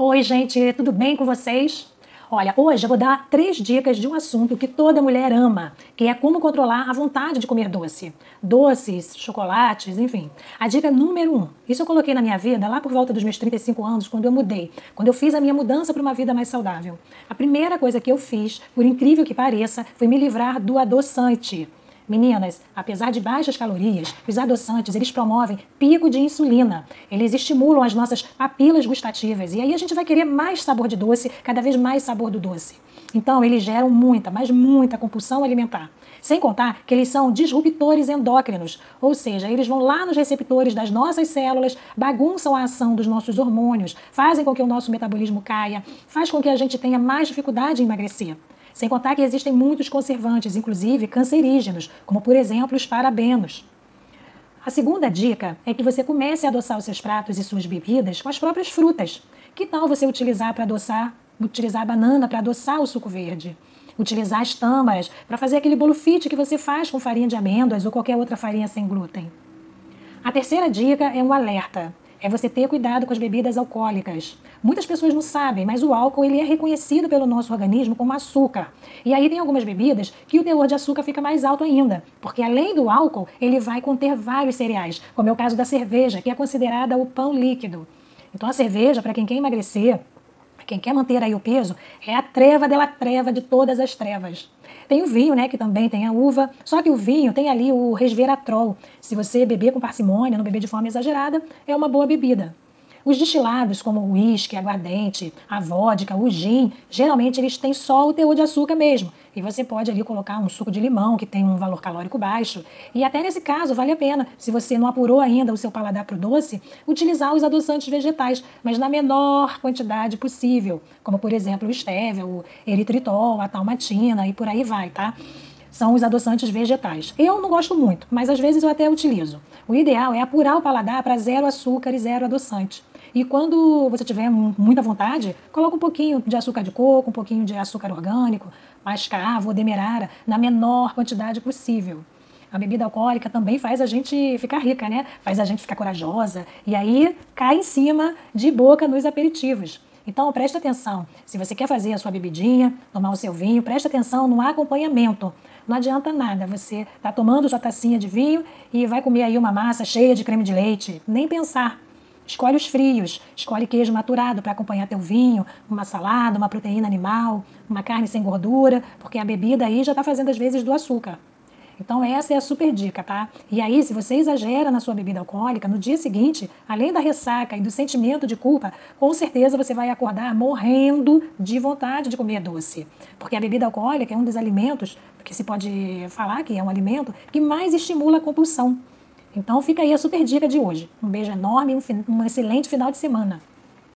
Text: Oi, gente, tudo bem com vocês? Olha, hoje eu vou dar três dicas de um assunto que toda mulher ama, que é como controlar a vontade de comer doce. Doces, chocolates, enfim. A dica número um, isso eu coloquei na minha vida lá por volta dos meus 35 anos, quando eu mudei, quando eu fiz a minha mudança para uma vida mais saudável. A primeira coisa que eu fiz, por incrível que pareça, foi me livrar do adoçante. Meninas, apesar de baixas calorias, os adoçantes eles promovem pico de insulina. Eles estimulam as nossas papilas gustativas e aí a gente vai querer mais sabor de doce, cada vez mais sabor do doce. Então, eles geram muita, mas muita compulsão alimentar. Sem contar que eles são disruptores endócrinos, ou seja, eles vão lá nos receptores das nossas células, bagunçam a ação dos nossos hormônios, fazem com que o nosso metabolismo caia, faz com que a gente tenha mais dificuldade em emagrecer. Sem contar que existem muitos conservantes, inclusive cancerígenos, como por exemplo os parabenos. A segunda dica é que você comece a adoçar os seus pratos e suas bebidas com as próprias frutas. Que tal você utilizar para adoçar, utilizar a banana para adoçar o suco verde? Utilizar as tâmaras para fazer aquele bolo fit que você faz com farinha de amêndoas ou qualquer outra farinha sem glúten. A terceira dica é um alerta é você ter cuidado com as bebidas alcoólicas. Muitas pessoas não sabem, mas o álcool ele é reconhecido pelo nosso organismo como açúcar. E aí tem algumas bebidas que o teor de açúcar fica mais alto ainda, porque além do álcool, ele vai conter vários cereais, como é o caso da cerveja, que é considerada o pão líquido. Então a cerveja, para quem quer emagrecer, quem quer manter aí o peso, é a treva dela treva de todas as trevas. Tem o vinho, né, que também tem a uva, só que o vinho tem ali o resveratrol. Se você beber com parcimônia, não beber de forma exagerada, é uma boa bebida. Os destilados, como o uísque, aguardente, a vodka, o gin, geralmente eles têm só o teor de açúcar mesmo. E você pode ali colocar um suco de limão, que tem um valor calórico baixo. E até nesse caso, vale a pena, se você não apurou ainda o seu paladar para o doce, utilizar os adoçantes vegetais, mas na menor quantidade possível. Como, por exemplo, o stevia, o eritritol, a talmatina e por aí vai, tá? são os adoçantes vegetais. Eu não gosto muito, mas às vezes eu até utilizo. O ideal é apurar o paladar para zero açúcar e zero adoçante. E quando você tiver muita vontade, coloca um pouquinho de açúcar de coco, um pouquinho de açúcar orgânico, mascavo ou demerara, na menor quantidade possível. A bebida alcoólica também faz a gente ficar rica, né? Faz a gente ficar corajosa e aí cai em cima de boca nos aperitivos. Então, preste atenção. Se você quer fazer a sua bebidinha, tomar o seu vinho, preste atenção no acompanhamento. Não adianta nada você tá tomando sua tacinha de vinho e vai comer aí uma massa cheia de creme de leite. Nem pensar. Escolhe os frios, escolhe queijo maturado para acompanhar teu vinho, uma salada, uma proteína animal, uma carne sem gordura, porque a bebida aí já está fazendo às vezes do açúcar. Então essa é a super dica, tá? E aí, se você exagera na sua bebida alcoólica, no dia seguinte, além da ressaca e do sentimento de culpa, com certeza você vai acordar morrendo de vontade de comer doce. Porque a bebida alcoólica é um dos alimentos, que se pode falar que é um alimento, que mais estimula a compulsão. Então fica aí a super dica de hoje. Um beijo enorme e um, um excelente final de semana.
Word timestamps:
Oi, 0.00 0.22
gente, 0.22 0.72
tudo 0.74 0.92
bem 0.92 1.16
com 1.16 1.24
vocês? 1.24 1.92
Olha, 2.30 2.54
hoje 2.56 2.84
eu 2.84 2.88
vou 2.88 2.96
dar 2.96 3.28
três 3.28 3.56
dicas 3.56 3.96
de 3.96 4.06
um 4.06 4.14
assunto 4.14 4.56
que 4.56 4.68
toda 4.68 5.02
mulher 5.02 5.32
ama, 5.32 5.72
que 5.96 6.06
é 6.06 6.14
como 6.14 6.38
controlar 6.38 6.88
a 6.88 6.92
vontade 6.92 7.40
de 7.40 7.48
comer 7.48 7.68
doce. 7.68 8.14
Doces, 8.40 9.16
chocolates, 9.16 9.98
enfim. 9.98 10.30
A 10.56 10.68
dica 10.68 10.88
número 10.88 11.36
um, 11.36 11.48
isso 11.68 11.82
eu 11.82 11.86
coloquei 11.86 12.14
na 12.14 12.22
minha 12.22 12.38
vida 12.38 12.68
lá 12.68 12.80
por 12.80 12.92
volta 12.92 13.12
dos 13.12 13.24
meus 13.24 13.38
35 13.38 13.84
anos, 13.84 14.06
quando 14.06 14.26
eu 14.26 14.30
mudei, 14.30 14.70
quando 14.94 15.08
eu 15.08 15.12
fiz 15.12 15.34
a 15.34 15.40
minha 15.40 15.52
mudança 15.52 15.92
para 15.92 16.00
uma 16.00 16.14
vida 16.14 16.32
mais 16.32 16.46
saudável. 16.46 16.96
A 17.28 17.34
primeira 17.34 17.76
coisa 17.76 18.00
que 18.00 18.12
eu 18.12 18.18
fiz, 18.18 18.62
por 18.76 18.84
incrível 18.84 19.24
que 19.24 19.34
pareça, 19.34 19.84
foi 19.96 20.06
me 20.06 20.16
livrar 20.16 20.60
do 20.60 20.78
adoçante. 20.78 21.68
Meninas, 22.08 22.62
apesar 22.74 23.12
de 23.12 23.20
baixas 23.20 23.58
calorias, 23.58 24.14
os 24.26 24.38
adoçantes 24.38 24.94
eles 24.94 25.12
promovem 25.12 25.58
pico 25.78 26.08
de 26.08 26.18
insulina. 26.18 26.86
Eles 27.10 27.34
estimulam 27.34 27.82
as 27.82 27.92
nossas 27.92 28.22
papilas 28.22 28.86
gustativas 28.86 29.52
e 29.52 29.60
aí 29.60 29.74
a 29.74 29.76
gente 29.76 29.94
vai 29.94 30.06
querer 30.06 30.24
mais 30.24 30.62
sabor 30.62 30.88
de 30.88 30.96
doce, 30.96 31.30
cada 31.44 31.60
vez 31.60 31.76
mais 31.76 32.02
sabor 32.02 32.30
do 32.30 32.40
doce. 32.40 32.76
Então, 33.14 33.44
eles 33.44 33.62
geram 33.62 33.90
muita, 33.90 34.30
mas 34.30 34.50
muita 34.50 34.96
compulsão 34.96 35.44
alimentar. 35.44 35.90
Sem 36.22 36.40
contar 36.40 36.82
que 36.86 36.94
eles 36.94 37.08
são 37.08 37.30
disruptores 37.30 38.08
endócrinos, 38.08 38.80
ou 39.02 39.14
seja, 39.14 39.50
eles 39.50 39.68
vão 39.68 39.80
lá 39.80 40.06
nos 40.06 40.16
receptores 40.16 40.74
das 40.74 40.90
nossas 40.90 41.28
células, 41.28 41.76
bagunçam 41.94 42.56
a 42.56 42.62
ação 42.62 42.94
dos 42.94 43.06
nossos 43.06 43.38
hormônios, 43.38 43.94
fazem 44.12 44.46
com 44.46 44.54
que 44.54 44.62
o 44.62 44.66
nosso 44.66 44.90
metabolismo 44.90 45.42
caia, 45.42 45.84
faz 46.06 46.30
com 46.30 46.40
que 46.40 46.48
a 46.48 46.56
gente 46.56 46.78
tenha 46.78 46.98
mais 46.98 47.28
dificuldade 47.28 47.82
em 47.82 47.84
emagrecer. 47.84 48.34
Sem 48.72 48.88
contar 48.88 49.14
que 49.14 49.22
existem 49.22 49.52
muitos 49.52 49.88
conservantes, 49.88 50.56
inclusive 50.56 51.06
cancerígenos, 51.06 51.90
como 52.06 52.20
por 52.20 52.36
exemplo 52.36 52.76
os 52.76 52.86
parabenos. 52.86 53.64
A 54.64 54.70
segunda 54.70 55.08
dica 55.08 55.56
é 55.64 55.72
que 55.72 55.82
você 55.82 56.04
comece 56.04 56.44
a 56.44 56.50
adoçar 56.50 56.76
os 56.76 56.84
seus 56.84 57.00
pratos 57.00 57.38
e 57.38 57.44
suas 57.44 57.64
bebidas 57.64 58.20
com 58.20 58.28
as 58.28 58.38
próprias 58.38 58.68
frutas. 58.68 59.22
Que 59.54 59.64
tal 59.64 59.88
você 59.88 60.06
utilizar 60.06 60.52
para 60.52 60.64
adoçar, 60.64 61.14
utilizar 61.40 61.82
a 61.82 61.86
banana 61.86 62.28
para 62.28 62.40
adoçar 62.40 62.80
o 62.80 62.86
suco 62.86 63.08
verde? 63.08 63.56
Utilizar 63.98 64.40
as 64.40 64.54
tâmaras 64.54 65.10
para 65.26 65.38
fazer 65.38 65.56
aquele 65.56 65.74
bolo 65.74 65.94
fit 65.94 66.28
que 66.28 66.36
você 66.36 66.58
faz 66.58 66.90
com 66.90 67.00
farinha 67.00 67.26
de 67.26 67.34
amêndoas 67.34 67.86
ou 67.86 67.90
qualquer 67.90 68.16
outra 68.16 68.36
farinha 68.36 68.68
sem 68.68 68.86
glúten. 68.86 69.32
A 70.22 70.30
terceira 70.30 70.68
dica 70.68 71.04
é 71.04 71.22
um 71.22 71.32
alerta 71.32 71.94
é 72.20 72.28
você 72.28 72.48
ter 72.48 72.68
cuidado 72.68 73.06
com 73.06 73.12
as 73.12 73.18
bebidas 73.18 73.56
alcoólicas. 73.56 74.36
Muitas 74.62 74.84
pessoas 74.86 75.14
não 75.14 75.22
sabem, 75.22 75.64
mas 75.64 75.82
o 75.82 75.94
álcool 75.94 76.24
ele 76.24 76.40
é 76.40 76.44
reconhecido 76.44 77.08
pelo 77.08 77.26
nosso 77.26 77.52
organismo 77.52 77.94
como 77.94 78.12
açúcar. 78.12 78.72
E 79.04 79.14
aí 79.14 79.28
tem 79.28 79.38
algumas 79.38 79.64
bebidas 79.64 80.12
que 80.26 80.38
o 80.38 80.44
teor 80.44 80.66
de 80.66 80.74
açúcar 80.74 81.02
fica 81.02 81.20
mais 81.20 81.44
alto 81.44 81.62
ainda, 81.62 82.02
porque 82.20 82.42
além 82.42 82.74
do 82.74 82.90
álcool, 82.90 83.28
ele 83.40 83.60
vai 83.60 83.80
conter 83.80 84.16
vários 84.16 84.56
cereais, 84.56 85.00
como 85.14 85.28
é 85.28 85.32
o 85.32 85.36
caso 85.36 85.56
da 85.56 85.64
cerveja, 85.64 86.20
que 86.20 86.30
é 86.30 86.34
considerada 86.34 86.96
o 86.96 87.06
pão 87.06 87.32
líquido. 87.32 87.86
Então 88.34 88.48
a 88.48 88.52
cerveja, 88.52 89.00
para 89.00 89.14
quem 89.14 89.24
quer 89.24 89.34
emagrecer, 89.34 90.00
quem 90.68 90.78
quer 90.78 90.92
manter 90.92 91.22
aí 91.22 91.34
o 91.34 91.40
peso, 91.40 91.74
é 92.06 92.14
a 92.14 92.20
treva 92.20 92.68
dela 92.68 92.86
treva 92.86 93.32
de 93.32 93.40
todas 93.40 93.80
as 93.80 93.94
trevas. 93.94 94.50
Tem 94.86 95.02
o 95.02 95.06
vinho, 95.06 95.34
né, 95.34 95.48
que 95.48 95.56
também 95.56 95.88
tem 95.88 96.06
a 96.06 96.12
uva, 96.12 96.50
só 96.62 96.82
que 96.82 96.90
o 96.90 96.96
vinho 96.96 97.32
tem 97.32 97.48
ali 97.48 97.72
o 97.72 97.94
resveratrol. 97.94 98.76
Se 99.00 99.14
você 99.16 99.46
beber 99.46 99.72
com 99.72 99.80
parcimônia, 99.80 100.36
não 100.36 100.44
beber 100.44 100.60
de 100.60 100.66
forma 100.66 100.86
exagerada, 100.86 101.42
é 101.66 101.74
uma 101.74 101.88
boa 101.88 102.06
bebida. 102.06 102.54
Os 103.08 103.16
destilados, 103.16 103.80
como 103.80 104.00
o 104.00 104.12
uísque, 104.12 104.54
aguardente, 104.54 105.32
a 105.48 105.58
vodka, 105.60 106.14
o 106.14 106.28
gin, 106.28 106.70
geralmente 106.90 107.40
eles 107.40 107.56
têm 107.56 107.72
só 107.72 108.06
o 108.06 108.12
teor 108.12 108.34
de 108.34 108.42
açúcar 108.42 108.74
mesmo. 108.74 109.10
E 109.34 109.40
você 109.40 109.64
pode 109.64 109.90
ali 109.90 110.04
colocar 110.04 110.38
um 110.38 110.46
suco 110.46 110.70
de 110.70 110.78
limão, 110.78 111.16
que 111.16 111.24
tem 111.24 111.42
um 111.42 111.56
valor 111.56 111.80
calórico 111.80 112.18
baixo. 112.18 112.62
E 112.94 113.02
até 113.02 113.22
nesse 113.22 113.40
caso, 113.40 113.74
vale 113.74 113.92
a 113.92 113.96
pena, 113.96 114.28
se 114.36 114.50
você 114.50 114.76
não 114.76 114.86
apurou 114.86 115.20
ainda 115.20 115.54
o 115.54 115.56
seu 115.56 115.70
paladar 115.70 116.04
para 116.04 116.16
o 116.16 116.18
doce, 116.18 116.60
utilizar 116.86 117.34
os 117.34 117.42
adoçantes 117.42 117.88
vegetais, 117.88 118.44
mas 118.62 118.76
na 118.76 118.90
menor 118.90 119.58
quantidade 119.58 120.18
possível. 120.18 120.82
Como, 121.02 121.18
por 121.18 121.32
exemplo, 121.32 121.66
o 121.66 121.72
stevia, 121.72 122.26
o 122.26 122.44
eritritol, 122.66 123.40
a 123.40 123.48
talmatina 123.48 124.28
e 124.28 124.34
por 124.34 124.46
aí 124.46 124.62
vai, 124.62 124.90
tá? 124.90 125.14
são 125.70 125.94
os 125.94 126.02
adoçantes 126.02 126.50
vegetais. 126.50 127.14
Eu 127.16 127.40
não 127.40 127.48
gosto 127.48 127.72
muito, 127.72 128.04
mas 128.10 128.28
às 128.28 128.40
vezes 128.40 128.64
eu 128.64 128.68
até 128.68 128.90
utilizo. 128.90 129.40
O 129.68 129.76
ideal 129.76 130.12
é 130.12 130.20
apurar 130.20 130.56
o 130.56 130.60
paladar 130.60 131.04
para 131.04 131.16
zero 131.16 131.46
açúcar 131.46 131.92
e 131.92 131.98
zero 132.00 132.24
adoçante. 132.24 132.82
E 133.18 133.24
quando 133.24 133.88
você 133.90 134.04
tiver 134.04 134.30
muita 134.30 134.80
vontade, 134.80 135.34
coloca 135.50 135.74
um 135.74 135.78
pouquinho 135.80 136.22
de 136.24 136.36
açúcar 136.36 136.62
de 136.62 136.70
coco, 136.70 137.10
um 137.10 137.12
pouquinho 137.12 137.44
de 137.44 137.52
açúcar 137.52 137.90
orgânico, 137.90 138.46
mascavo 138.84 139.48
ou 139.48 139.54
demerara, 139.54 140.08
na 140.24 140.38
menor 140.38 140.94
quantidade 140.94 141.40
possível. 141.40 142.04
A 142.52 142.56
bebida 142.56 142.84
alcoólica 142.84 143.28
também 143.28 143.58
faz 143.58 143.80
a 143.80 143.86
gente 143.86 144.38
ficar 144.38 144.58
rica, 144.58 144.88
né? 144.88 145.04
Faz 145.20 145.40
a 145.40 145.44
gente 145.44 145.62
ficar 145.62 145.74
corajosa 145.74 146.46
e 146.64 146.76
aí 146.76 147.18
cai 147.34 147.56
em 147.56 147.62
cima 147.64 148.14
de 148.32 148.52
boca 148.52 148.86
nos 148.86 149.04
aperitivos. 149.04 149.80
Então, 150.06 150.32
preste 150.32 150.56
atenção. 150.56 151.04
Se 151.26 151.36
você 151.36 151.56
quer 151.56 151.66
fazer 151.66 151.94
a 151.94 151.98
sua 151.98 152.12
bebidinha, 152.12 152.72
tomar 152.92 153.10
o 153.10 153.16
seu 153.16 153.32
vinho, 153.32 153.64
preste 153.64 153.88
atenção 153.88 154.28
no 154.28 154.40
acompanhamento. 154.40 155.34
Não 155.66 155.76
adianta 155.76 156.12
nada 156.12 156.46
você 156.46 156.86
tá 157.02 157.10
tomando 157.10 157.48
sua 157.48 157.58
tacinha 157.58 157.98
de 157.98 158.06
vinho 158.06 158.44
e 158.72 158.86
vai 158.86 159.02
comer 159.02 159.24
aí 159.24 159.36
uma 159.36 159.50
massa 159.50 159.84
cheia 159.84 160.14
de 160.14 160.22
creme 160.22 160.44
de 160.44 160.54
leite. 160.54 161.02
Nem 161.04 161.26
pensar. 161.26 161.87
Escolhe 162.28 162.56
os 162.56 162.66
frios, 162.66 163.22
escolhe 163.34 163.66
queijo 163.66 163.90
maturado 163.90 164.42
para 164.42 164.52
acompanhar 164.52 164.86
teu 164.86 164.98
vinho, 164.98 165.46
uma 165.68 165.82
salada, 165.82 166.36
uma 166.36 166.46
proteína 166.46 166.86
animal, 166.86 167.42
uma 167.66 167.82
carne 167.82 168.06
sem 168.06 168.22
gordura, 168.22 168.84
porque 168.98 169.18
a 169.18 169.24
bebida 169.24 169.64
aí 169.64 169.82
já 169.82 169.92
está 169.92 170.04
fazendo 170.04 170.28
às 170.28 170.36
vezes 170.36 170.62
do 170.62 170.70
açúcar. 170.70 171.18
Então 171.80 172.04
essa 172.04 172.34
é 172.34 172.36
a 172.36 172.40
super 172.42 172.70
dica, 172.70 173.02
tá? 173.02 173.30
E 173.50 173.62
aí, 173.62 173.82
se 173.82 173.94
você 173.94 174.16
exagera 174.16 174.70
na 174.70 174.78
sua 174.78 174.92
bebida 174.92 175.20
alcoólica, 175.20 175.66
no 175.66 175.78
dia 175.78 175.96
seguinte, 175.96 176.50
além 176.68 176.92
da 176.92 177.00
ressaca 177.00 177.56
e 177.56 177.62
do 177.62 177.70
sentimento 177.70 178.26
de 178.26 178.36
culpa, 178.36 178.74
com 179.00 179.14
certeza 179.14 179.56
você 179.56 179.72
vai 179.72 179.88
acordar 179.88 180.34
morrendo 180.34 181.22
de 181.40 181.58
vontade 181.58 182.10
de 182.10 182.16
comer 182.16 182.40
doce. 182.42 182.86
Porque 183.18 183.36
a 183.36 183.40
bebida 183.40 183.64
alcoólica 183.64 184.12
é 184.12 184.16
um 184.16 184.24
dos 184.24 184.36
alimentos, 184.36 184.98
que 185.24 185.34
se 185.34 185.44
pode 185.44 186.04
falar 186.10 186.42
que 186.42 186.58
é 186.58 186.62
um 186.62 186.68
alimento, 186.68 187.14
que 187.32 187.40
mais 187.40 187.72
estimula 187.72 188.18
a 188.18 188.20
compulsão. 188.20 188.78
Então 189.36 189.62
fica 189.62 189.82
aí 189.82 189.92
a 189.92 189.98
super 189.98 190.24
dica 190.24 190.48
de 190.48 190.58
hoje. 190.58 190.90
Um 191.02 191.08
beijo 191.08 191.30
enorme 191.30 191.72
e 191.72 191.76
um, 191.76 192.04
um 192.08 192.24
excelente 192.24 192.68
final 192.68 192.90
de 192.90 192.98
semana. 192.98 193.40